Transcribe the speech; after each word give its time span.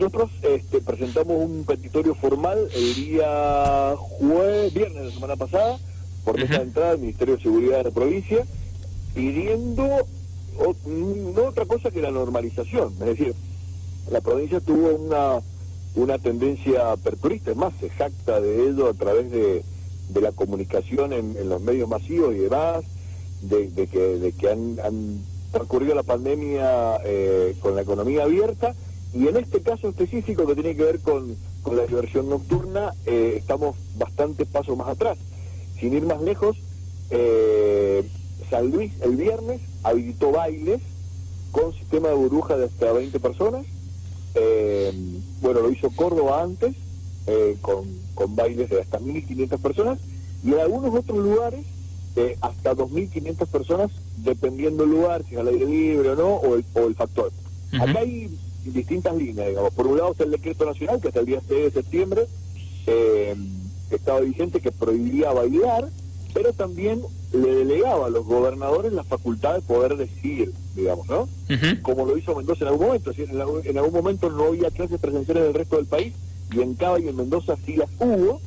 Nosotros 0.00 0.30
este, 0.40 0.80
presentamos 0.80 1.36
un 1.36 1.64
petitorio 1.66 2.14
formal 2.14 2.70
el 2.74 2.94
día 2.94 3.94
jueves, 3.98 4.72
viernes 4.72 4.98
de 4.98 5.04
la 5.04 5.12
semana 5.12 5.36
pasada, 5.36 5.78
por 6.24 6.38
mesa 6.38 6.56
de 6.56 6.62
entrada 6.62 6.90
del 6.92 7.00
Ministerio 7.00 7.36
de 7.36 7.42
Seguridad 7.42 7.76
de 7.76 7.84
la 7.84 7.90
provincia, 7.90 8.46
pidiendo 9.14 9.86
no 10.86 11.42
otra 11.42 11.66
cosa 11.66 11.90
que 11.90 12.00
la 12.00 12.10
normalización. 12.10 12.94
Es 12.94 13.06
decir, 13.06 13.34
la 14.10 14.22
provincia 14.22 14.60
tuvo 14.60 14.94
una, 14.94 15.42
una 15.94 16.16
tendencia 16.16 16.92
aperturista, 16.92 17.50
es 17.50 17.58
más, 17.58 17.74
se 17.78 17.90
jacta 17.90 18.40
de 18.40 18.70
ello 18.70 18.88
a 18.88 18.94
través 18.94 19.30
de, 19.30 19.62
de 20.08 20.20
la 20.22 20.32
comunicación 20.32 21.12
en, 21.12 21.46
los 21.46 21.60
medios 21.60 21.90
masivos 21.90 22.34
y 22.34 22.38
demás, 22.38 22.84
de, 23.42 23.68
que, 23.86 23.98
de 23.98 24.32
que 24.32 24.48
han, 24.48 24.78
han 24.82 25.18
transcurrido 25.52 25.94
la 25.94 26.04
pandemia 26.04 26.96
eh, 27.04 27.54
con 27.60 27.74
la 27.74 27.82
economía 27.82 28.22
abierta, 28.22 28.74
y 29.12 29.26
en 29.26 29.36
este 29.36 29.60
caso 29.60 29.88
específico 29.88 30.46
que 30.46 30.54
tiene 30.54 30.76
que 30.76 30.84
ver 30.84 31.00
con, 31.00 31.36
con 31.62 31.76
la 31.76 31.86
diversión 31.86 32.28
nocturna, 32.28 32.92
eh, 33.06 33.34
estamos 33.36 33.76
bastante 33.96 34.46
pasos 34.46 34.76
más 34.76 34.88
atrás. 34.88 35.18
Sin 35.78 35.94
ir 35.94 36.04
más 36.04 36.20
lejos, 36.22 36.56
eh, 37.10 38.04
San 38.48 38.70
Luis 38.70 38.92
el 39.02 39.16
viernes 39.16 39.60
habilitó 39.82 40.32
bailes 40.32 40.80
con 41.50 41.72
sistema 41.74 42.08
de 42.08 42.14
burbuja 42.14 42.56
de 42.56 42.66
hasta 42.66 42.92
20 42.92 43.18
personas. 43.18 43.66
Eh, 44.34 44.92
bueno, 45.40 45.60
lo 45.60 45.70
hizo 45.70 45.90
Córdoba 45.90 46.42
antes, 46.42 46.74
eh, 47.26 47.56
con, 47.60 47.84
con 48.14 48.36
bailes 48.36 48.70
de 48.70 48.80
hasta 48.80 49.00
1.500 49.00 49.58
personas, 49.58 49.98
y 50.44 50.52
en 50.52 50.60
algunos 50.60 50.94
otros 50.94 51.18
lugares 51.18 51.64
eh, 52.16 52.36
hasta 52.40 52.74
2.500 52.74 53.46
personas, 53.46 53.90
dependiendo 54.18 54.84
del 54.84 54.92
lugar, 54.92 55.24
si 55.28 55.34
es 55.34 55.40
al 55.40 55.48
aire 55.48 55.66
libre 55.66 56.10
o 56.10 56.16
no, 56.16 56.28
o 56.28 56.56
el, 56.56 56.64
o 56.74 56.86
el 56.86 56.94
factor. 56.94 57.32
Acá 57.80 58.00
hay 58.00 58.36
distintas 58.64 59.16
líneas, 59.16 59.48
digamos. 59.48 59.72
Por 59.72 59.86
un 59.86 59.98
lado 59.98 60.12
está 60.12 60.24
el 60.24 60.30
decreto 60.30 60.66
nacional, 60.66 61.00
que 61.00 61.08
hasta 61.08 61.20
el 61.20 61.26
día 61.26 61.40
6 61.46 61.64
de 61.64 61.70
septiembre 61.70 62.26
estaba 63.90 64.20
vigente, 64.20 64.60
que 64.60 64.72
prohibía 64.72 65.32
bailar, 65.32 65.88
pero 66.32 66.52
también 66.52 67.02
le 67.32 67.54
delegaba 67.54 68.06
a 68.06 68.10
los 68.10 68.24
gobernadores 68.24 68.92
la 68.92 69.04
facultad 69.04 69.54
de 69.54 69.62
poder 69.62 69.96
decidir, 69.96 70.52
digamos, 70.74 71.08
¿no? 71.08 71.28
Como 71.82 72.06
lo 72.06 72.16
hizo 72.16 72.34
Mendoza 72.34 72.64
en 72.64 72.68
algún 72.68 72.86
momento. 72.86 73.12
En, 73.16 73.30
en, 73.64 73.78
algún 73.78 73.92
momento 73.92 74.30
no 74.30 74.46
había 74.46 74.70
clases 74.70 75.00
presenciales 75.00 75.44
del 75.44 75.54
resto 75.54 75.76
del 75.76 75.86
país 75.86 76.14
y 76.52 76.60
en 76.60 76.74
Cava 76.74 76.98
y 76.98 77.08
en 77.08 77.16
Mendoza 77.16 77.56
sí 77.64 77.76
las 77.76 77.88
hubo. 77.98 78.40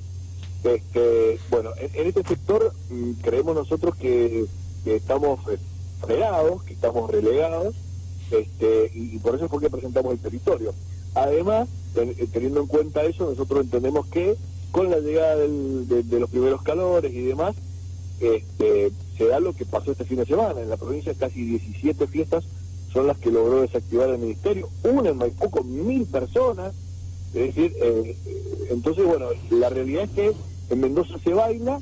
Este, 0.64 1.40
bueno, 1.50 1.72
en, 1.78 2.08
este 2.08 2.24
sector 2.24 2.74
mm, 2.90 3.12
creemos 3.22 3.56
nosotros 3.56 3.96
que, 3.96 4.46
estamos 4.86 5.40
eh, 5.50 5.58
fregados, 6.02 6.64
que 6.64 6.74
estamos 6.74 7.09
relegados, 7.09 7.76
este, 8.39 8.92
y, 8.94 9.17
por 9.20 9.36
eso 9.36 9.45
es 9.45 9.52
porque 9.52 9.70
presentamos 9.70 10.14
el 10.14 10.20
territorio. 10.20 10.73
Además, 11.16 11.67
eh, 11.95 12.28
teniendo 12.31 12.62
en 12.62 12.67
cuenta 12.67 13.03
eso, 13.03 13.30
nosotros 13.30 13.62
entendemos 13.62 14.08
que 14.08 14.36
con 14.72 14.90
la 14.90 15.00
llegada 15.00 15.36
de 15.36 16.20
los 16.20 16.30
primeros 16.30 16.64
calores 16.64 17.14
y 17.14 17.22
demás, 17.22 17.56
este, 18.20 18.92
se 19.17 19.28
da 19.28 19.40
lo 19.40 19.53
que 19.53 19.66
pasó 19.66 19.92
este 19.92 20.06
fin 20.06 20.17
de 20.17 20.25
semana. 20.25 20.62
En 20.62 20.70
la 20.70 20.78
provincia 20.78 21.14
casi 21.14 21.44
17 21.44 22.08
fiestas 22.08 22.44
son 22.92 23.08
las 23.08 23.17
que 23.17 23.31
logró 23.31 23.62
desactivar 23.62 24.09
el 24.09 24.20
ministerio. 24.20 24.70
Una 24.84 25.09
en 25.09 25.18
Maipú 25.18 25.50
con 25.50 25.88
mil 25.88 26.06
personas. 26.06 26.73
Es 27.34 27.56
decir, 27.56 27.75
eh, 27.81 28.16
entonces, 28.70 29.06
bueno, 29.06 29.28
la 29.50 29.70
realidad 29.70 30.03
es 30.03 30.09
que 30.12 30.34
en 30.70 30.80
Mendoza 30.80 31.16
se 31.23 31.34
baila, 31.34 31.80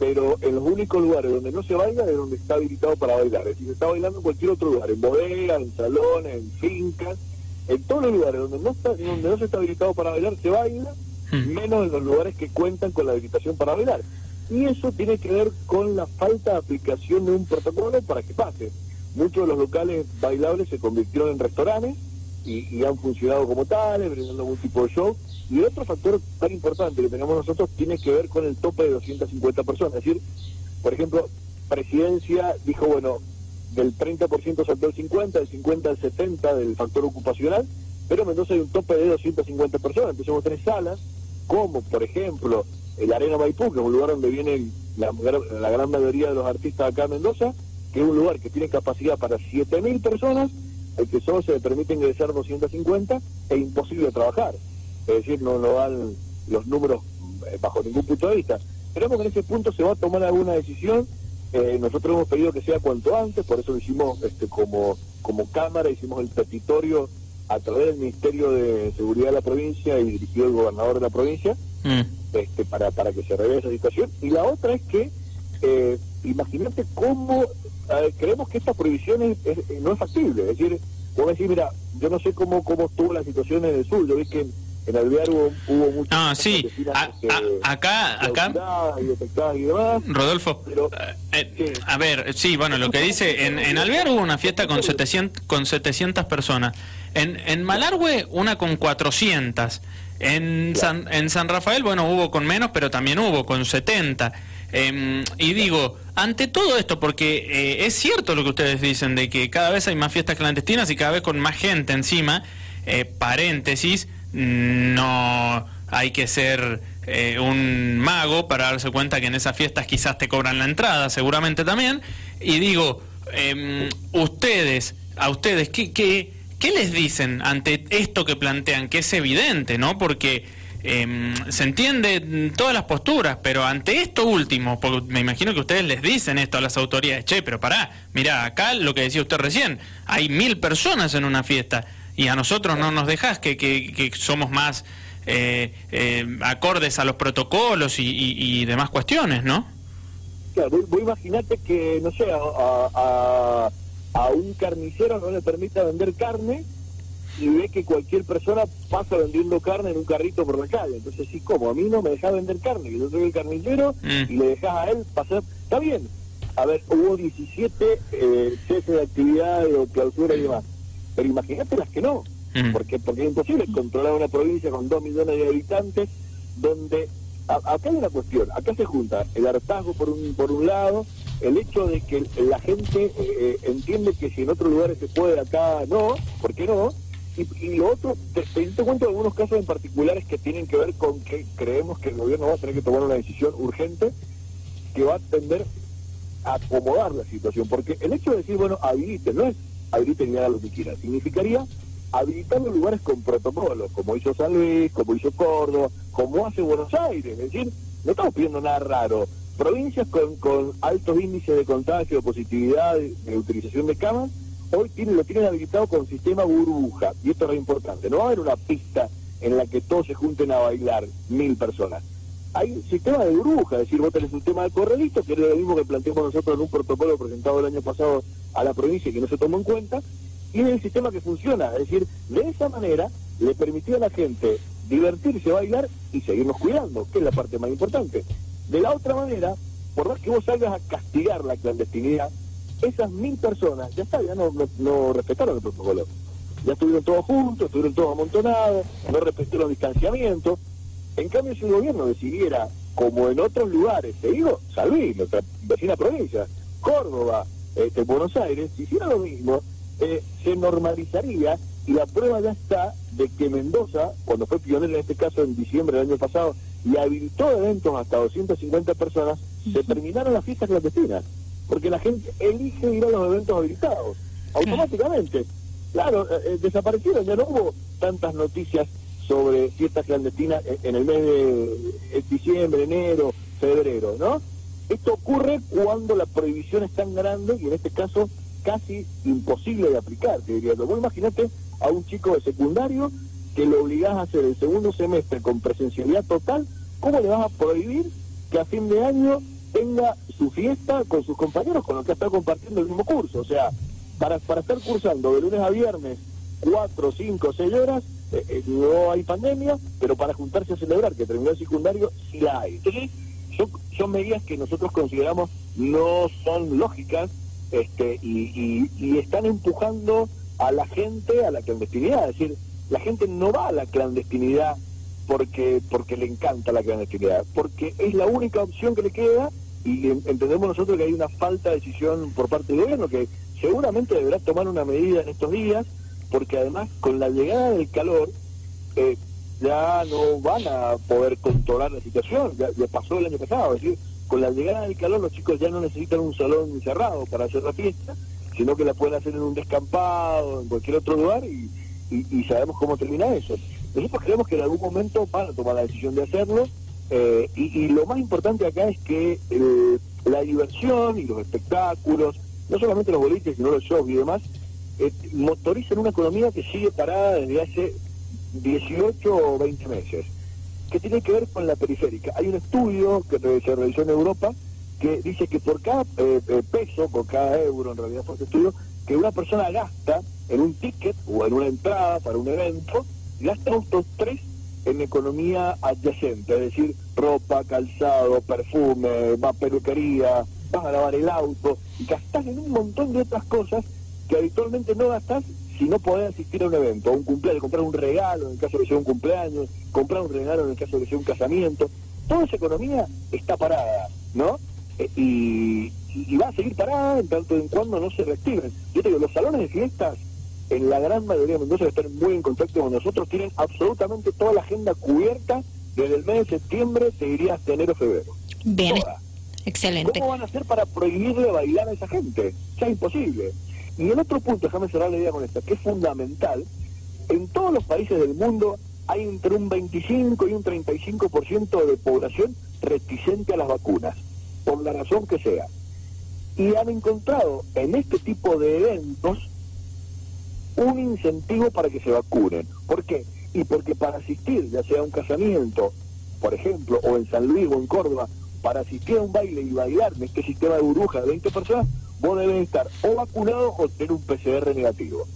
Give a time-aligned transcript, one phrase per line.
[0.00, 3.42] pero en los únicos lugares donde no se baila es donde está habilitado para bailar.
[3.42, 7.18] Es decir, se está bailando en cualquier otro lugar, en bodegas, en salones, en fincas.
[7.68, 10.48] En todos los lugares donde no, está, donde no se está habilitado para bailar, se
[10.48, 10.94] baila,
[11.30, 11.52] hmm.
[11.52, 14.00] menos en los lugares que cuentan con la habilitación para bailar.
[14.48, 18.32] Y eso tiene que ver con la falta de aplicación de un protocolo para que
[18.32, 18.72] pase.
[19.14, 21.94] Muchos de los locales bailables se convirtieron en restaurantes
[22.46, 25.14] y, han funcionado como tales, brindando algún tipo de show.
[25.50, 28.90] Y otro factor tan importante que tenemos nosotros tiene que ver con el tope de
[28.90, 29.94] 250 personas.
[29.94, 30.22] Es decir,
[30.82, 31.28] por ejemplo,
[31.68, 33.18] Presidencia dijo, bueno,
[33.74, 37.66] del 30% saltó el 50, del 50 al 70 del factor ocupacional,
[38.08, 40.10] pero Mendoza hay un tope de 250 personas.
[40.10, 41.00] Entonces vos tenés salas,
[41.46, 42.64] como por ejemplo
[42.98, 45.10] el Arena Maipú, que es un lugar donde vienen la,
[45.70, 47.54] gran mayoría de los artistas acá en Mendoza,
[47.92, 50.50] que es un lugar que tiene capacidad para 7.000 personas,
[50.96, 54.54] el que solo se le permite ingresar 250, e imposible trabajar.
[55.10, 56.14] Es decir, no, no dan
[56.48, 57.02] los números
[57.46, 58.58] eh, bajo ningún punto de vista.
[58.88, 61.06] Esperemos que en ese punto se va a tomar alguna decisión.
[61.52, 65.50] Eh, nosotros hemos pedido que sea cuanto antes, por eso lo hicimos este, como, como
[65.50, 67.08] Cámara, hicimos el petitorio
[67.48, 71.10] a través del Ministerio de Seguridad de la provincia y dirigido al gobernador de la
[71.10, 72.36] provincia, mm.
[72.36, 74.10] este, para, para que se revele esa situación.
[74.22, 75.10] Y la otra es que,
[75.62, 77.44] eh, imagínate cómo,
[78.18, 79.38] creemos que esta prohibición es,
[79.80, 80.42] no es factible.
[80.42, 80.78] Es decir,
[81.16, 84.16] vos decir, mira, yo no sé cómo, cómo estuvo la situación en el sur, yo
[84.16, 84.46] vi que
[84.86, 86.68] en, Alvear hubo, hubo muchas ah, sí.
[87.62, 88.52] acá, acá,
[90.06, 90.64] Rodolfo,
[91.32, 94.66] eh, eh, a ver, sí, bueno, lo que dice, en, en Alvear hubo una fiesta
[94.66, 96.76] con 700, con 700 personas.
[97.14, 99.80] En, en Malargüe, una con 400.
[100.20, 104.32] En San, en San Rafael, bueno, hubo con menos, pero también hubo con 70.
[104.72, 109.28] Em, y digo, ante todo esto, porque eh, es cierto lo que ustedes dicen, de
[109.28, 112.44] que cada vez hay más fiestas clandestinas y cada vez con más gente encima,
[112.86, 119.56] eh, paréntesis, no hay que ser eh, un mago para darse cuenta que en esas
[119.56, 122.00] fiestas quizás te cobran la entrada, seguramente también.
[122.40, 123.02] Y digo,
[123.32, 128.90] em, ustedes, a ustedes, ¿qué, qué ¿Qué les dicen ante esto que plantean?
[128.90, 129.96] Que es evidente, ¿no?
[129.96, 130.44] Porque
[130.82, 135.84] em, se entiende todas las posturas, pero ante esto último, porque me imagino que ustedes
[135.84, 139.38] les dicen esto a las autoridades, che, pero pará, mira, acá lo que decía usted
[139.38, 141.86] recién, hay mil personas en una fiesta
[142.20, 144.84] y a nosotros no nos dejas que, que, somos más
[145.26, 149.66] eh, eh, acordes a los protocolos y, demás cuestiones, ¿no?
[150.54, 153.70] Claro, vos, imaginate que, no sé, a
[154.12, 156.64] a un carnicero no le permita vender carne
[157.38, 160.96] y ve que cualquier persona pasa vendiendo carne en un carrito por la calle.
[160.96, 163.94] Entonces, sí, como a mí no me deja vender carne, que yo soy el carnicero
[164.02, 164.32] mm.
[164.32, 165.42] y le dejas a él pasar.
[165.62, 166.08] Está bien.
[166.56, 170.64] A ver, hubo 17 eh, de actividad o clausura y demás.
[171.20, 172.24] Pero imagínate las que no.
[172.54, 172.72] Mm.
[172.72, 176.08] Porque, porque es imposible controlar una provincia con 2 millones de habitantes
[176.56, 177.10] donde
[177.46, 181.04] acá hay una cuestión, acá se junta el hartazgo por un, por un lado,
[181.42, 185.08] el hecho de que la gente eh, eh, entiende que si en otros lugares se
[185.08, 186.94] puede, acá no, ¿por qué no?
[187.36, 191.20] Y, lo otro, te, te, cuento algunos casos en particulares que tienen que ver con
[191.20, 194.10] que creemos que el gobierno va a tener que tomar una decisión urgente
[194.94, 195.66] que va a tender
[196.44, 197.68] a acomodar la situación.
[197.68, 199.56] Porque el hecho de decir, bueno, habiliten, no es
[199.90, 201.66] habiliten y hagan lo que quieran, significaría
[202.12, 207.38] habilitar lugares con protocolos, como hizo San Luis, como hizo Córdoba, como hace Buenos Aires.
[207.38, 207.72] Es decir,
[208.04, 209.26] no estamos pidiendo nada raro.
[209.56, 214.30] Provincias con, con altos índices de contagio, de positividad, de, utilización de camas,
[214.72, 217.12] hoy tienen, lo tienen habilitado con sistema burbuja.
[217.22, 218.08] Y esto es importante.
[218.08, 219.08] No va a haber una pista
[219.40, 222.02] en la que todos se junten a bailar mil personas.
[222.52, 225.38] Hay un sistema de burbuja, es decir, vos tenés un tema de corralito, que es
[225.38, 229.12] lo mismo que planteamos nosotros en un protocolo presentado el año pasado a la provincia
[229.12, 230.00] que no se tomó en cuenta,
[230.52, 231.72] y es el sistema que funciona.
[231.72, 233.08] Es decir, de esa manera
[233.38, 234.58] le permitió a la gente
[234.88, 238.24] divertirse, bailar y seguirnos cuidando, que es la parte más importante.
[238.68, 239.54] De la otra manera,
[239.94, 242.30] por más que vos salgas a castigar la clandestinidad,
[242.82, 246.06] esas mil personas, ya está, ya no, no, respetaron el protocolo.
[246.64, 250.58] Ya estuvieron todos juntos, estuvieron todos amontonados, no respetaron el distanciamiento.
[251.16, 255.96] En cambio, si el gobierno decidiera, como en otros lugares, te digo, San nuestra vecina
[255.96, 256.46] provincia,
[256.80, 259.62] Córdoba, este, Buenos Aires, si hiciera lo mismo,
[260.00, 265.00] eh, se normalizaría y la prueba ya está de que Mendoza, cuando fue pionero en
[265.00, 269.38] este caso en diciembre del año pasado, y habilitó eventos hasta 250 personas,
[269.70, 271.24] se terminaron las fiestas clandestinas,
[271.68, 274.16] porque la gente elige ir a los eventos habilitados,
[274.54, 275.44] automáticamente.
[275.92, 278.86] Claro, eh, eh, desaparecieron, ya no hubo tantas noticias
[279.26, 284.40] sobre fiestas clandestinas en el mes de diciembre, enero, febrero, ¿no?
[284.90, 288.28] Esto ocurre cuando la prohibición es tan grande y en este caso
[288.64, 290.74] casi imposible de aplicar, te diría.
[290.74, 291.48] Vos imaginate
[291.80, 293.10] a un chico de secundario
[293.54, 296.66] que lo obligás a hacer el segundo semestre con presencialidad total,
[296.98, 298.10] ¿cómo le vas a prohibir
[298.50, 299.40] que a fin de año
[299.72, 303.40] tenga su fiesta con sus compañeros con los que está compartiendo el mismo curso?
[303.40, 303.70] O sea,
[304.18, 306.18] para, para estar cursando de lunes a viernes
[306.60, 308.02] cuatro, cinco, seis horas,
[308.32, 312.40] eh, eh, no hay pandemia, pero para juntarse a celebrar que terminó el secundario, sí
[312.40, 312.76] la hay.
[312.76, 313.10] Entonces,
[313.56, 317.30] son, medidas que nosotros consideramos no son lógicas,
[317.70, 322.30] este, y, están empujando a la gente a la clandestinidad.
[322.30, 322.56] Es decir,
[322.88, 324.76] la gente no va a la clandestinidad
[325.26, 329.50] porque, porque le encanta la clandestinidad, porque es la única opción que le queda
[329.84, 333.28] y entendemos nosotros que hay una falta de decisión por parte del gobierno que
[333.60, 335.86] seguramente deberá tomar una medida en estos días,
[336.30, 338.30] porque además con la llegada del calor
[338.96, 339.16] eh,
[339.60, 343.98] ya no van a poder controlar la situación, ya, pasó el año pasado, es decir,
[344.26, 347.62] con la llegada del calor los chicos ya no necesitan un salón cerrado para hacer
[347.62, 348.14] la fiesta,
[348.56, 351.70] sino que la pueden hacer en un descampado, en cualquier otro lugar y,
[352.48, 353.54] sabemos cómo termina eso.
[353.94, 356.66] Nosotros creemos que en algún momento van a tomar la decisión de hacerlo
[357.10, 362.36] eh, y, lo más importante acá es que eh, la diversión y los espectáculos,
[362.68, 364.42] no solamente los boliches, sino los shows y demás,
[364.98, 367.94] eh, motorizan una economía que sigue parada desde hace
[368.52, 370.26] 18 o 20 meses
[370.90, 372.32] que tiene que ver con la periférica.
[372.36, 374.52] Hay un estudio que se realizó en Europa
[374.98, 378.44] que dice que por cada eh, eh, peso, por cada euro, en realidad fue este
[378.44, 378.74] estudio,
[379.06, 383.06] que una persona gasta en un ticket o en una entrada para un evento,
[383.40, 384.40] gasta estos tres
[384.84, 391.78] en economía adyacente, es decir, ropa, calzado, perfume, va peluquería, vas a lavar el auto,
[391.98, 392.06] y
[392.38, 393.84] en un montón de otras cosas
[394.28, 395.44] que habitualmente no gastás
[395.80, 398.58] si no podés asistir a un evento, a un cumpleaños, comprar un regalo en el
[398.58, 401.18] caso de que sea un cumpleaños, comprar un regalo en el caso de que sea
[401.18, 401.88] un casamiento,
[402.28, 404.58] toda esa economía está parada, ¿no?
[404.98, 408.70] Eh, y, va a seguir parada en tanto en cuando no se reactiven.
[408.92, 410.18] Yo te digo, los salones de fiestas,
[410.68, 414.32] en la gran mayoría de Mendoza, que están muy en contacto con nosotros, tienen absolutamente
[414.32, 415.62] toda la agenda cubierta
[415.96, 418.32] desde el mes de septiembre, se iría hasta enero febrero.
[418.64, 418.96] Bien,
[419.64, 420.20] excelente.
[420.20, 422.54] ¿Cómo van a hacer para prohibirle bailar a esa gente?
[422.78, 423.52] Ya es imposible.
[424.00, 426.64] Y el otro punto, déjame cerrar la idea con esta, que es fundamental,
[427.28, 432.56] en todos los países del mundo hay entre un 25 y un 35% de población
[432.80, 434.16] reticente a las vacunas,
[434.64, 435.66] por la razón que sea.
[436.56, 439.50] Y han encontrado en este tipo de eventos
[440.76, 442.66] un incentivo para que se vacunen.
[442.86, 443.26] ¿Por qué?
[443.52, 445.92] Y porque para asistir, ya sea a un casamiento,
[446.40, 448.28] por ejemplo, o en San Luis o en Córdoba,
[448.62, 451.86] para asistir a un baile y bailar en este sistema de burbuja de 20 personas,
[452.20, 455.26] vos debes estar o vacunado o tener un PCR negativo,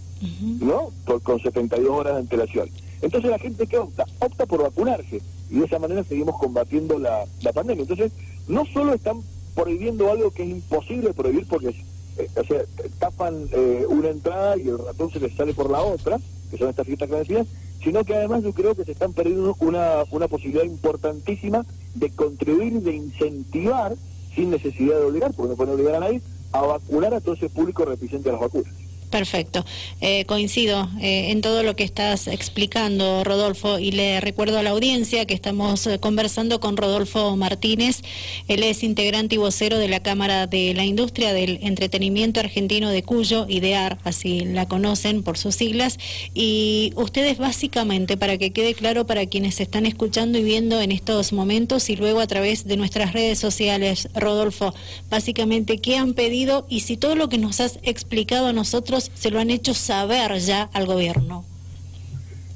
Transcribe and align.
¿no? 0.61 0.91
con 1.23 1.41
72 1.41 1.91
horas 1.91 2.15
de 2.15 2.21
antelación. 2.21 2.69
Entonces 3.03 3.31
la 3.31 3.39
gente 3.39 3.67
que 3.67 3.79
opta, 3.79 4.07
opta 4.21 4.47
por 4.47 4.63
vacunarse 4.63 5.21
y 5.51 5.59
de 5.59 5.67
esa 5.67 5.79
manera 5.79 6.03
seguimos 6.05 6.39
combatiendo 6.39 6.99
la, 6.99 7.27
pandemia. 7.53 7.83
Entonces, 7.83 8.13
no 8.49 8.65
solo 8.67 8.95
están 8.95 9.21
prohibiendo 9.55 10.11
algo 10.11 10.31
que 10.31 10.43
es 10.43 10.49
imposible 10.49 11.13
prohibir 11.13 11.47
porque 11.47 11.69
eh, 12.17 12.29
o 12.37 12.45
sea, 12.45 12.63
tapan 12.99 13.49
eh, 13.53 13.85
una 13.89 14.09
entrada 14.09 14.57
y 14.57 14.69
el 14.69 14.79
ratón 14.79 15.11
se 15.11 15.21
les 15.21 15.35
sale 15.35 15.53
por 15.53 15.71
la 15.71 15.83
otra, 15.83 16.19
que 16.51 16.59
son 16.59 16.71
estas 16.71 16.87
fiestas 16.87 17.09
clandestinas, 17.09 17.47
sino 17.83 18.05
que 18.05 18.15
además 18.15 18.43
yo 18.43 18.53
creo 18.53 18.75
que 18.75 18.85
se 18.85 18.93
están 18.93 19.13
perdiendo 19.13 19.55
una, 19.61 20.05
una 20.11 20.29
posibilidad 20.29 20.65
importantísima 20.65 21.65
de 21.95 22.11
contribuir, 22.11 22.81
de 22.81 22.95
incentivar, 22.95 23.95
sin 24.35 24.51
necesidad 24.51 24.99
de 24.99 25.05
obligar, 25.05 25.35
porque 25.35 25.51
no 25.51 25.57
pueden 25.57 25.75
obligar 25.75 25.97
a 25.97 26.01
nadie, 26.01 26.23
a 26.55 26.63
vacunar 26.63 27.13
a 27.13 27.21
todo 27.21 27.35
ese 27.35 27.49
público 27.49 27.85
reticente 27.85 28.29
a 28.29 28.33
las 28.33 28.41
vacunas. 28.41 28.73
Perfecto. 29.15 29.65
Eh, 30.01 30.25
coincido 30.25 30.91
eh, 31.01 31.31
en 31.31 31.41
todo 31.41 31.63
lo 31.63 31.77
que 31.77 31.85
estás 31.85 32.27
explicando, 32.27 33.23
Rodolfo, 33.23 33.79
y 33.79 33.93
le 33.93 34.21
recuerdo 34.21 34.59
a 34.59 34.65
la 34.65 34.71
audiencia 34.71 35.25
que 35.25 35.35
estamos 35.35 35.87
eh, 35.87 36.01
conversando 36.01 36.59
con 36.59 36.77
Rodolfo 36.77 37.37
Martínez. 37.37 38.03
Él 38.49 38.65
es 38.65 38.83
integrante 38.83 39.37
y 39.37 39.39
vocero 39.39 39.79
de 39.79 39.87
la 39.87 40.03
Cámara 40.03 40.49
de 40.49 40.75
la 40.75 40.85
Industria 40.85 41.33
del 41.33 41.61
Entretenimiento 41.63 42.41
Argentino 42.41 42.91
de 42.91 43.05
Cuyo, 43.05 43.47
IDEAR, 43.49 43.99
así 44.03 44.41
la 44.41 44.67
conocen 44.67 45.23
por 45.23 45.39
sus 45.39 45.55
siglas. 45.55 46.01
Y 46.35 46.93
ustedes 46.97 47.39
básicamente, 47.39 48.17
para 48.17 48.37
que 48.37 48.51
quede 48.51 48.75
claro 48.75 49.07
para 49.07 49.27
quienes 49.27 49.61
están 49.61 49.87
escuchando 49.87 50.39
y 50.39 50.43
viendo 50.43 50.81
en 50.81 50.91
estos 50.91 51.33
momentos 51.33 51.89
y 51.89 51.95
luego 51.95 52.19
a 52.19 52.27
través 52.27 52.67
de 52.67 52.77
nuestras 52.77 53.13
redes 53.13 53.39
sociales, 53.39 54.09
Rodolfo, 54.13 54.75
básicamente, 55.09 55.79
¿qué 55.79 55.99
han 55.99 56.15
pedido? 56.15 56.67
Y 56.69 56.81
si 56.81 56.97
todo 56.97 57.15
lo 57.15 57.29
que 57.29 57.39
nos 57.39 57.61
has 57.61 57.79
explicado 57.85 58.49
a 58.49 58.53
nosotros 58.53 59.04
se 59.15 59.31
lo 59.31 59.41
han 59.41 59.51
hecho 59.51 59.75
saber 59.75 60.39
ya 60.39 60.71
al 60.73 60.87
gobierno. 60.87 61.45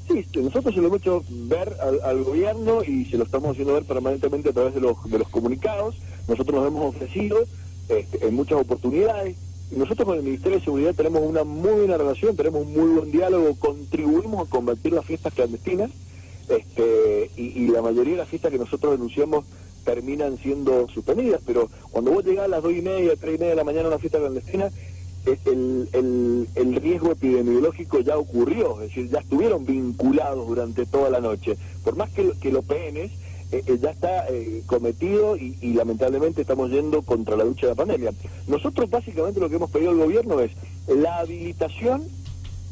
Sí, 0.07 0.25
nosotros 0.41 0.73
se 0.73 0.81
lo 0.81 0.87
hemos 0.87 1.01
hecho 1.01 1.23
ver 1.29 1.75
al, 2.03 2.23
gobierno 2.23 2.83
y 2.83 3.05
se 3.05 3.17
lo 3.17 3.25
estamos 3.25 3.51
haciendo 3.51 3.73
ver 3.73 3.83
permanentemente 3.83 4.49
a 4.49 4.53
través 4.53 4.73
de 4.73 4.81
los, 4.81 4.97
de 5.09 5.19
los 5.19 5.29
comunicados. 5.29 5.97
Nosotros 6.27 6.55
nos 6.55 6.67
hemos 6.67 6.95
ofrecido 6.95 7.37
este, 7.89 8.25
en 8.25 8.33
muchas 8.33 8.59
oportunidades. 8.59 9.35
Nosotros 9.71 10.07
con 10.07 10.17
el 10.17 10.23
Ministerio 10.23 10.57
de 10.57 10.65
Seguridad 10.65 10.95
tenemos 10.95 11.21
una 11.21 11.43
muy 11.43 11.71
buena 11.71 11.97
relación, 11.97 12.35
tenemos 12.35 12.65
un 12.65 12.73
muy 12.73 12.89
buen 12.89 13.11
diálogo, 13.11 13.53
contribuimos 13.59 14.47
a 14.47 14.49
combatir 14.49 14.93
las 14.93 15.05
fiestas 15.05 15.31
clandestinas 15.31 15.91
este, 16.49 17.29
y, 17.37 17.63
y 17.63 17.67
la 17.67 17.83
mayoría 17.83 18.13
de 18.13 18.19
las 18.19 18.29
fiestas 18.29 18.51
que 18.51 18.57
nosotros 18.57 18.93
denunciamos 18.93 19.45
terminan 19.85 20.37
siendo 20.37 20.87
suspendidas, 20.89 21.41
pero 21.45 21.69
cuando 21.91 22.11
vos 22.11 22.25
llegás 22.25 22.45
a 22.45 22.47
las 22.47 22.63
dos 22.63 22.73
y 22.73 22.81
media, 22.81 23.15
tres 23.15 23.35
y 23.35 23.37
media 23.37 23.51
de 23.51 23.55
la 23.55 23.63
mañana 23.63 23.85
a 23.85 23.89
una 23.89 23.99
fiesta 23.99 24.19
clandestina, 24.19 24.69
el, 25.25 26.47
el, 26.55 26.75
riesgo 26.75 27.11
epidemiológico 27.11 27.99
ya 27.99 28.17
ocurrió, 28.17 28.81
es 28.81 28.89
decir, 28.89 29.09
ya 29.09 29.19
estuvieron 29.19 29.65
vinculados 29.65 30.47
durante 30.47 30.85
toda 30.85 31.09
la 31.09 31.19
noche. 31.19 31.57
Por 31.83 31.95
más 31.95 32.09
que, 32.11 32.31
que 32.41 32.51
lo 32.51 32.61
penes, 32.61 33.11
eh, 33.51 33.63
eh, 33.65 33.79
ya 33.81 33.89
está 33.89 34.27
eh, 34.29 34.61
cometido 34.67 35.35
y, 35.35 35.73
lamentablemente 35.73 36.41
estamos 36.41 36.69
yendo 36.69 37.01
contra 37.01 37.35
la 37.35 37.43
lucha 37.43 37.65
de 37.65 37.71
la 37.71 37.75
pandemia. 37.75 38.11
Nosotros 38.47 38.89
básicamente 38.89 39.39
lo 39.39 39.49
que 39.49 39.55
hemos 39.55 39.71
pedido 39.71 39.91
al 39.91 39.97
gobierno 39.97 40.39
es 40.39 40.51
la 40.87 41.17
habilitación 41.17 42.03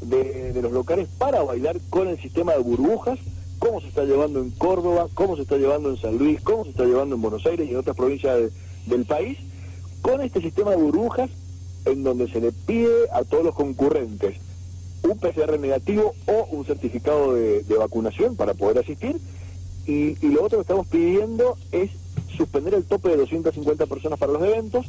de, 0.01 0.53
los 0.61 0.71
locales 0.71 1.07
para 1.17 1.41
bailar 1.41 1.79
con 1.89 2.07
el 2.07 2.21
sistema 2.21 2.53
de 2.53 2.59
burbujas, 2.59 3.17
cómo 3.57 3.81
se 3.81 3.87
está 3.87 4.03
llevando 4.03 4.39
en 4.39 4.51
Córdoba, 4.51 5.07
cómo 5.15 5.35
se 5.35 5.41
está 5.43 5.57
llevando 5.57 5.89
en 5.89 5.97
San 5.97 6.17
Luis, 6.17 6.41
cómo 6.41 6.63
se 6.63 6.69
está 6.69 6.85
llevando 6.85 7.15
en 7.15 7.21
Buenos 7.21 7.45
Aires 7.47 7.67
y 7.67 7.71
en 7.71 7.77
otras 7.77 7.95
provincias 7.95 8.51
del 8.85 9.05
país, 9.05 9.39
con 10.03 10.21
este 10.21 10.41
sistema 10.41 10.71
de 10.71 10.77
burbujas 10.77 11.31
en 11.87 12.03
donde 12.03 12.27
se 12.27 12.39
le 12.39 12.51
pide 12.51 13.09
a 13.11 13.23
todos 13.23 13.43
los 13.43 13.55
concurrentes 13.55 14.35
un 15.03 15.17
PCR 15.17 15.59
negativo 15.59 16.13
o 16.25 16.47
un 16.51 16.65
certificado 16.65 17.33
de, 17.33 17.63
vacunación 17.77 18.35
para 18.35 18.53
poder 18.53 18.79
asistir. 18.79 19.17
Y, 19.85 20.15
lo 20.27 20.43
otro 20.43 20.57
que 20.57 20.63
estamos 20.63 20.87
pidiendo 20.87 21.57
es 21.71 21.91
suspender 22.35 22.73
el 22.73 22.83
tope 22.83 23.09
de 23.09 23.17
250 23.17 23.85
personas 23.85 24.19
para 24.19 24.33
los 24.33 24.43
eventos, 24.43 24.85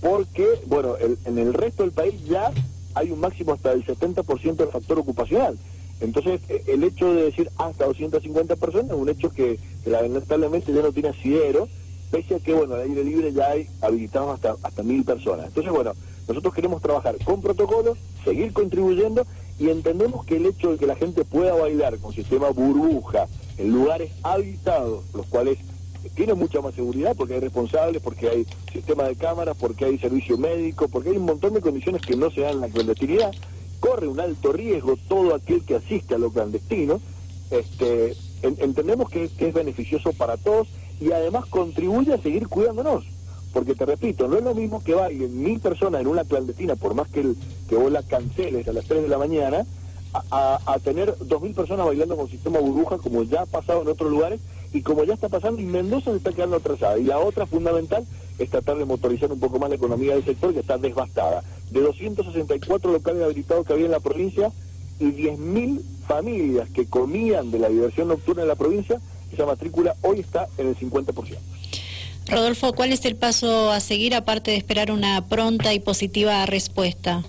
porque, 0.00 0.46
bueno, 0.66 0.94
en 1.24 1.38
el 1.38 1.54
resto 1.54 1.82
del 1.84 1.92
país 1.92 2.14
ya 2.26 2.52
hay 2.94 3.10
un 3.10 3.20
máximo 3.20 3.52
hasta 3.52 3.72
el 3.72 3.84
70% 3.84 4.56
del 4.56 4.68
factor 4.68 4.98
ocupacional. 4.98 5.58
Entonces, 6.00 6.40
e, 6.48 6.62
el 6.66 6.84
hecho 6.84 7.12
de 7.14 7.24
decir 7.24 7.50
hasta 7.56 7.86
250 7.86 8.56
personas 8.56 8.90
es 8.90 8.96
un 8.96 9.08
hecho 9.08 9.30
que, 9.30 9.58
lamentablemente 9.86 10.72
ya 10.72 10.82
no 10.82 10.92
tiene 10.92 11.10
asidero, 11.10 11.68
pese 12.10 12.36
a 12.36 12.38
que, 12.40 12.52
bueno, 12.52 12.74
al 12.74 12.82
aire 12.82 13.04
libre 13.04 13.32
ya 13.32 13.50
hay 13.50 13.68
habilitados 13.80 14.34
hasta, 14.34 14.56
hasta 14.62 14.82
mil 14.82 15.04
personas. 15.04 15.46
Entonces, 15.46 15.72
bueno, 15.72 15.92
nosotros 16.28 16.54
queremos 16.54 16.82
trabajar 16.82 17.16
con 17.24 17.40
protocolos, 17.40 17.98
seguir 18.24 18.52
contribuyendo 18.52 19.26
y 19.58 19.70
entendemos 19.70 20.24
que 20.26 20.36
el 20.36 20.46
hecho 20.46 20.72
de 20.72 20.78
que 20.78 20.86
la 20.86 20.96
gente 20.96 21.24
pueda 21.24 21.54
bailar 21.54 21.98
con 21.98 22.12
sistema 22.12 22.50
burbuja 22.50 23.26
en 23.58 23.72
lugares 23.72 24.10
habitados, 24.22 25.04
los 25.14 25.26
cuales 25.26 25.58
tienen 26.14 26.38
mucha 26.38 26.60
más 26.60 26.74
seguridad 26.74 27.14
porque 27.16 27.34
hay 27.34 27.40
responsables, 27.40 28.02
porque 28.02 28.28
hay 28.28 28.46
sistema 28.72 29.04
de 29.04 29.16
cámaras, 29.16 29.56
porque 29.56 29.84
hay 29.84 29.98
servicio 29.98 30.36
médico, 30.36 30.88
porque 30.88 31.10
hay 31.10 31.16
un 31.16 31.24
montón 31.24 31.54
de 31.54 31.60
condiciones 31.60 32.02
que 32.02 32.16
no 32.16 32.30
se 32.30 32.42
dan 32.42 32.54
en 32.54 32.60
la 32.60 32.68
clandestinidad, 32.68 33.32
corre 33.80 34.06
un 34.06 34.20
alto 34.20 34.52
riesgo 34.52 34.96
todo 35.08 35.34
aquel 35.34 35.64
que 35.64 35.76
asiste 35.76 36.14
a 36.14 36.18
lo 36.18 36.30
clandestino, 36.30 37.00
este, 37.50 38.16
entendemos 38.42 39.08
que 39.10 39.30
es 39.38 39.54
beneficioso 39.54 40.12
para 40.12 40.36
todos 40.36 40.68
y 41.00 41.12
además 41.12 41.46
contribuye 41.46 42.12
a 42.12 42.18
seguir 42.18 42.48
cuidándonos. 42.48 43.15
Porque 43.52 43.74
te 43.74 43.86
repito, 43.86 44.28
no 44.28 44.38
es 44.38 44.44
lo 44.44 44.54
mismo 44.54 44.82
que 44.82 44.94
bailen 44.94 45.42
mil 45.42 45.60
personas 45.60 46.00
en 46.00 46.08
una 46.08 46.24
clandestina, 46.24 46.76
por 46.76 46.94
más 46.94 47.08
que, 47.08 47.20
el, 47.20 47.36
que 47.68 47.76
vos 47.76 47.90
la 47.90 48.02
canceles 48.02 48.68
a 48.68 48.72
las 48.72 48.84
3 48.84 49.02
de 49.02 49.08
la 49.08 49.18
mañana, 49.18 49.64
a, 50.30 50.78
tener 50.82 51.14
dos 51.18 51.42
mil 51.42 51.52
personas 51.52 51.86
bailando 51.86 52.16
con 52.16 52.28
sistema 52.28 52.58
burbuja, 52.58 52.98
como 52.98 53.22
ya 53.22 53.42
ha 53.42 53.46
pasado 53.46 53.82
en 53.82 53.88
otros 53.88 54.10
lugares, 54.10 54.40
y 54.72 54.82
como 54.82 55.04
ya 55.04 55.14
está 55.14 55.28
pasando, 55.28 55.60
y 55.60 55.64
Mendoza 55.64 56.10
se 56.10 56.18
está 56.18 56.32
quedando 56.32 56.56
atrasada. 56.56 56.98
Y 56.98 57.04
la 57.04 57.18
otra 57.18 57.46
fundamental 57.46 58.04
es 58.38 58.50
tratar 58.50 58.76
de 58.76 58.84
motorizar 58.84 59.32
un 59.32 59.40
poco 59.40 59.58
más 59.58 59.70
la 59.70 59.76
economía 59.76 60.14
del 60.14 60.24
sector, 60.24 60.52
que 60.52 60.60
está 60.60 60.78
devastada. 60.78 61.42
De 61.70 61.80
264 61.80 62.92
locales 62.92 63.22
habilitados 63.22 63.66
que 63.66 63.72
había 63.72 63.86
en 63.86 63.92
la 63.92 64.00
provincia, 64.00 64.52
y 64.98 65.04
10.000 65.04 65.82
familias 66.06 66.70
que 66.70 66.86
comían 66.86 67.50
de 67.50 67.58
la 67.58 67.68
diversión 67.68 68.08
nocturna 68.08 68.42
en 68.42 68.48
la 68.48 68.54
provincia, 68.54 69.00
esa 69.32 69.44
matrícula 69.44 69.94
hoy 70.02 70.20
está 70.20 70.48
en 70.56 70.68
el 70.68 70.76
50%. 70.76 71.36
Rodolfo, 72.28 72.72
¿cuál 72.72 72.92
es 72.92 73.04
el 73.04 73.14
paso 73.14 73.70
a 73.70 73.80
seguir 73.80 74.14
aparte 74.14 74.50
de 74.50 74.56
esperar 74.56 74.90
una 74.90 75.26
pronta 75.28 75.72
y 75.74 75.80
positiva 75.80 76.44
respuesta? 76.46 77.24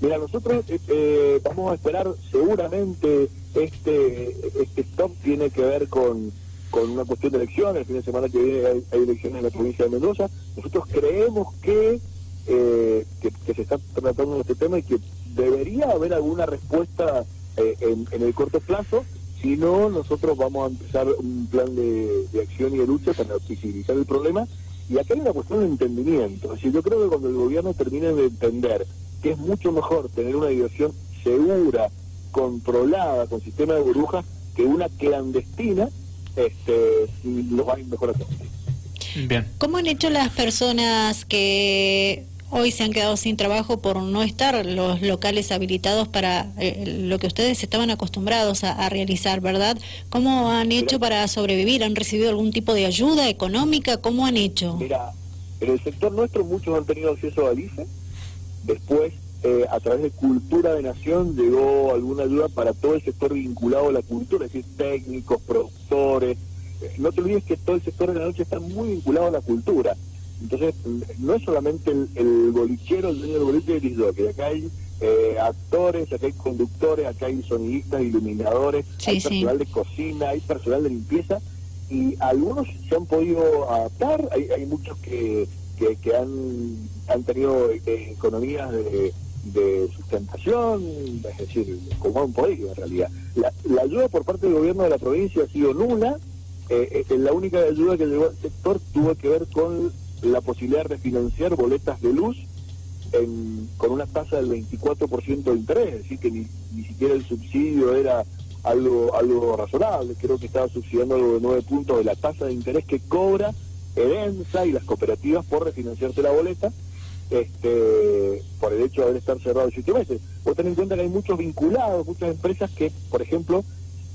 Mira, 0.00 0.16
nosotros 0.16 0.64
eh, 0.68 0.78
eh, 0.88 1.40
vamos 1.42 1.72
a 1.72 1.74
esperar 1.74 2.08
seguramente 2.30 3.28
este, 3.54 4.36
este 4.60 4.80
stop 4.82 5.12
tiene 5.22 5.50
que 5.50 5.60
ver 5.60 5.88
con, 5.88 6.32
con 6.70 6.90
una 6.90 7.04
cuestión 7.04 7.32
de 7.32 7.38
elecciones, 7.38 7.80
el 7.80 7.86
fin 7.86 7.96
de 7.96 8.02
semana 8.02 8.28
que 8.28 8.38
viene 8.38 8.66
hay, 8.66 8.84
elecciones 8.92 9.38
en 9.38 9.44
la 9.44 9.50
provincia 9.50 9.84
de 9.84 9.90
Mendoza. 9.90 10.30
Nosotros 10.56 10.84
creemos 10.90 11.54
que, 11.56 12.00
eh, 12.46 13.06
que, 13.20 13.54
se 13.54 13.62
está 13.62 13.78
tratando 13.94 14.40
este 14.40 14.54
tema 14.54 14.78
y 14.78 14.84
que 14.84 14.98
debería 15.34 15.90
haber 15.90 16.14
alguna 16.14 16.46
respuesta 16.46 17.24
en, 17.56 18.06
en 18.12 18.22
el 18.22 18.32
corto 18.34 18.60
plazo 18.60 19.04
si 19.40 19.56
no, 19.56 19.88
nosotros 19.88 20.36
vamos 20.36 20.64
a 20.64 20.70
empezar 20.72 21.06
un 21.06 21.46
plan 21.50 21.74
de, 21.74 22.26
acción 22.42 22.74
y 22.74 22.78
de 22.78 22.86
lucha 22.86 23.12
para 23.12 23.36
visibilizar 23.48 23.96
el 23.96 24.04
problema. 24.04 24.46
Y 24.90 24.98
acá 24.98 25.14
hay 25.14 25.20
una 25.20 25.32
cuestión 25.32 25.60
de 25.60 25.66
entendimiento. 25.66 26.54
Es 26.54 26.62
yo 26.62 26.82
creo 26.82 27.02
que 27.02 27.08
cuando 27.08 27.28
el 27.28 27.34
gobierno 27.34 27.74
termine 27.74 28.12
de 28.12 28.24
entender 28.24 28.86
que 29.22 29.32
es 29.32 29.38
mucho 29.38 29.70
mejor 29.70 30.08
tener 30.08 30.34
una 30.34 30.48
diversión 30.48 30.92
segura, 31.22 31.88
controlada, 32.30 33.26
con 33.26 33.40
sistema 33.40 33.74
de 33.74 33.80
burbujas, 33.80 34.24
que 34.54 34.64
una 34.64 34.88
clandestina, 34.88 35.88
este, 36.36 37.06
lo 37.24 37.66
va 37.66 37.74
a 37.74 37.80
ir 37.80 37.86
mejor 37.86 38.10
a 38.10 38.12
todos. 38.14 38.30
Bien. 39.26 39.46
¿Cómo 39.58 39.78
han 39.78 39.86
hecho 39.86 40.10
las 40.10 40.30
personas 40.30 41.24
que 41.24 42.26
hoy 42.50 42.70
se 42.70 42.84
han 42.84 42.92
quedado 42.92 43.16
sin 43.16 43.36
trabajo 43.36 43.78
por 43.78 44.02
no 44.02 44.22
estar 44.22 44.64
los 44.64 45.02
locales 45.02 45.52
habilitados 45.52 46.08
para 46.08 46.50
eh, 46.58 47.04
lo 47.06 47.18
que 47.18 47.26
ustedes 47.26 47.62
estaban 47.62 47.90
acostumbrados 47.90 48.64
a, 48.64 48.88
realizar, 48.88 49.40
¿verdad? 49.40 49.78
¿Cómo 50.08 50.50
han 50.50 50.72
hecho 50.72 50.98
para 50.98 51.26
sobrevivir? 51.28 51.84
¿Han 51.84 51.94
recibido 51.94 52.30
algún 52.30 52.52
tipo 52.52 52.72
de 52.72 52.86
ayuda 52.86 53.28
económica? 53.28 53.98
¿Cómo 53.98 54.24
han 54.24 54.36
hecho? 54.36 54.76
Mira, 54.76 55.12
en 55.60 55.70
el 55.72 55.82
sector 55.82 56.12
nuestro 56.12 56.44
muchos 56.44 56.76
han 56.76 56.84
tenido 56.84 57.12
acceso 57.12 57.46
a 57.46 57.52
ICE, 57.52 57.86
después 58.64 59.12
eh, 59.42 59.66
a 59.70 59.78
través 59.80 60.02
de 60.02 60.10
Cultura 60.10 60.72
de 60.72 60.82
Nación 60.82 61.36
llegó 61.36 61.92
alguna 61.94 62.24
ayuda 62.24 62.48
para 62.48 62.72
todo 62.72 62.94
el 62.94 63.02
sector 63.02 63.34
vinculado 63.34 63.88
a 63.88 63.92
la 63.92 64.02
cultura, 64.02 64.46
es 64.46 64.52
decir, 64.52 64.76
técnicos, 64.76 65.40
productores. 65.42 66.38
Eh, 66.80 66.94
no 66.98 67.12
te 67.12 67.20
olvides 67.20 67.44
que 67.44 67.56
todo 67.56 67.76
el 67.76 67.82
sector 67.82 68.12
de 68.12 68.20
la 68.20 68.26
noche 68.26 68.42
está 68.42 68.58
muy 68.58 68.88
vinculado 68.90 69.26
a 69.26 69.30
la 69.30 69.40
cultura 69.40 69.96
entonces, 70.40 70.74
no 71.18 71.34
es 71.34 71.42
solamente 71.42 71.90
el, 71.90 72.08
el 72.14 72.52
bolichero, 72.52 73.10
el 73.10 73.18
dueño 73.18 73.34
del 73.34 73.44
boliche 73.44 73.80
de 73.80 74.12
que 74.14 74.28
acá 74.28 74.46
hay 74.46 74.70
eh, 75.00 75.36
actores, 75.40 76.12
acá 76.12 76.26
hay 76.26 76.32
conductores, 76.32 77.06
acá 77.06 77.26
hay 77.26 77.42
sonidistas, 77.42 78.02
iluminadores, 78.02 78.86
hay 79.06 79.20
personal 79.20 79.58
de 79.58 79.66
cocina, 79.66 80.28
hay 80.30 80.40
personal 80.40 80.82
de 80.84 80.90
limpieza, 80.90 81.40
y 81.90 82.14
algunos 82.20 82.68
se 82.88 82.94
han 82.94 83.06
podido 83.06 83.70
adaptar, 83.70 84.28
hay, 84.32 84.48
hay 84.50 84.66
muchos 84.66 84.96
que, 84.98 85.48
que, 85.76 86.16
han, 86.16 86.76
han 87.08 87.22
tenido 87.24 87.70
eh, 87.70 87.82
economías 88.12 88.70
de, 88.72 89.12
sustentación, 89.96 90.82
es 91.30 91.38
decir, 91.38 91.80
como 92.00 92.22
han 92.22 92.32
podido 92.32 92.68
en 92.68 92.74
realidad. 92.76 93.10
La, 93.34 93.52
la 93.64 93.82
ayuda 93.82 94.08
por 94.08 94.24
parte 94.24 94.46
del 94.46 94.56
gobierno 94.56 94.82
de 94.82 94.90
la 94.90 94.98
provincia 94.98 95.42
ha 95.42 95.48
sido 95.48 95.72
nula, 95.72 96.18
eh, 96.68 97.04
la 97.08 97.32
única 97.32 97.58
ayuda 97.60 97.96
que 97.96 98.06
llegó 98.06 98.26
al 98.26 98.36
sector 98.36 98.78
tuvo 98.92 99.14
que 99.14 99.28
ver 99.30 99.46
con 99.46 99.90
la 100.22 100.40
posibilidad 100.40 100.82
de 100.82 100.88
refinanciar 100.88 101.54
boletas 101.54 102.00
de 102.00 102.12
luz 102.12 102.36
con 103.78 103.90
una 103.90 104.06
tasa 104.06 104.36
del 104.36 104.50
24% 104.50 105.42
de 105.44 105.54
interés, 105.54 105.94
es 105.94 106.02
decir, 106.02 106.18
que 106.18 106.30
ni, 106.30 106.46
ni 106.74 106.84
siquiera 106.84 107.14
el 107.14 107.24
subsidio 107.24 107.94
era 107.94 108.24
algo 108.64 109.14
algo 109.16 109.56
razonable, 109.56 110.14
creo 110.20 110.36
que 110.38 110.46
estaba 110.46 110.68
subsidiando 110.68 111.14
algo 111.14 111.34
de 111.34 111.40
9 111.40 111.62
puntos 111.62 111.98
de 111.98 112.04
la 112.04 112.16
tasa 112.16 112.46
de 112.46 112.52
interés 112.52 112.84
que 112.84 113.00
cobra 113.00 113.54
EDENSA 113.96 114.66
y 114.66 114.72
las 114.72 114.84
cooperativas 114.84 115.44
por 115.46 115.64
refinanciarse 115.64 116.22
la 116.22 116.30
boleta. 116.30 116.72
este, 117.30 118.42
por 118.58 118.72
el 118.72 118.82
hecho 118.82 119.02
de 119.02 119.08
haber 119.08 119.16
estar 119.18 119.38
cerrado 119.40 119.68
siete 119.70 119.92
meses. 119.92 120.18
Vos 120.44 120.56
ten 120.56 120.66
en 120.66 120.74
cuenta 120.74 120.94
que 120.94 121.02
hay 121.02 121.08
muchos 121.08 121.36
vinculados, 121.36 122.06
muchas 122.06 122.30
empresas 122.30 122.70
que, 122.70 122.90
por 123.10 123.20
ejemplo, 123.20 123.64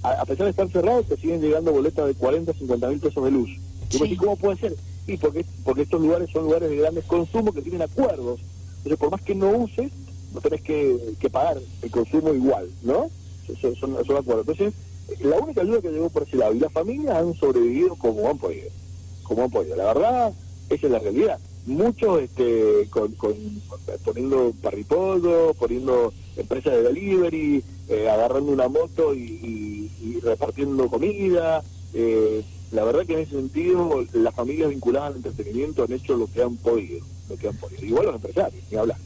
a, 0.01 0.25
pesar 0.25 0.45
de 0.45 0.49
estar 0.49 0.69
cerrados, 0.69 1.05
te 1.07 1.17
siguen 1.17 1.39
llegando 1.39 1.71
boletas 1.71 2.07
de 2.07 2.15
40, 2.15 2.53
50 2.53 2.89
mil 2.89 2.99
pesos 2.99 3.23
de 3.23 3.31
luz. 3.31 3.49
Y 3.91 3.97
vos 3.97 4.09
¿cómo 4.17 4.35
puede 4.35 4.57
ser? 4.57 4.75
Y 5.07 5.17
porque, 5.17 5.45
porque 5.63 5.81
estos 5.81 6.01
lugares 6.01 6.29
son 6.31 6.43
lugares 6.43 6.69
de 6.69 6.77
grandes 6.77 7.05
consumos 7.05 7.53
que 7.53 7.61
tienen 7.61 7.81
acuerdos. 7.81 8.39
Entonces, 8.77 8.97
por 8.97 9.11
más 9.11 9.21
que 9.21 9.35
no 9.35 9.49
uses, 9.49 9.91
no 10.33 10.41
tenés 10.41 10.61
que, 10.61 11.15
que 11.19 11.29
pagar 11.29 11.57
el 11.81 11.91
consumo 11.91 12.33
igual, 12.33 12.69
¿no? 12.83 13.09
Son, 13.61 13.75
son, 13.75 13.95
acuerdos. 13.95 14.47
Entonces, 14.47 14.73
la 15.21 15.37
única 15.37 15.61
ayuda 15.61 15.81
que 15.81 15.91
llegó 15.91 16.09
por 16.09 16.23
ese 16.23 16.37
lado. 16.37 16.53
Y 16.53 16.59
las 16.59 16.71
familias 16.71 17.17
han 17.17 17.33
sobrevivido 17.35 17.95
como 17.95 18.29
han 18.29 18.37
podido. 18.37 18.69
Como 19.23 19.43
han 19.43 19.51
podido. 19.51 19.75
La 19.75 19.85
verdad, 19.85 20.33
esa 20.69 20.85
es 20.87 20.91
la 20.91 20.99
realidad. 20.99 21.39
Muchos 21.65 22.21
este, 22.21 22.87
con, 22.89 23.15
poniendo 24.03 24.53
parripollo, 24.61 25.53
poniendo 25.53 26.13
empresas 26.35 26.73
de 26.73 26.83
delivery, 26.83 27.63
eh, 27.89 28.09
agarrando 28.09 28.51
una 28.51 28.67
moto 28.67 29.13
y, 29.13 30.19
repartiendo 30.23 30.89
comida. 30.89 31.63
Eh, 31.93 32.43
la 32.73 32.83
verdad 32.83 33.05
que 33.05 33.13
en 33.13 33.19
ese 33.19 33.35
sentido 33.35 34.03
las 34.13 34.33
familias 34.33 34.69
vinculadas 34.69 35.11
al 35.11 35.17
entretenimiento 35.17 35.83
han 35.83 35.93
hecho 35.93 36.17
lo 36.17 36.27
que 36.27 36.41
han 36.41 36.57
podido, 36.57 37.05
lo 37.29 37.37
que 37.37 37.47
han 37.47 37.55
podido. 37.55 37.85
Igual 37.85 38.07
los 38.07 38.15
empresarios, 38.15 38.63
ni 38.71 38.77
hablar. 38.77 38.97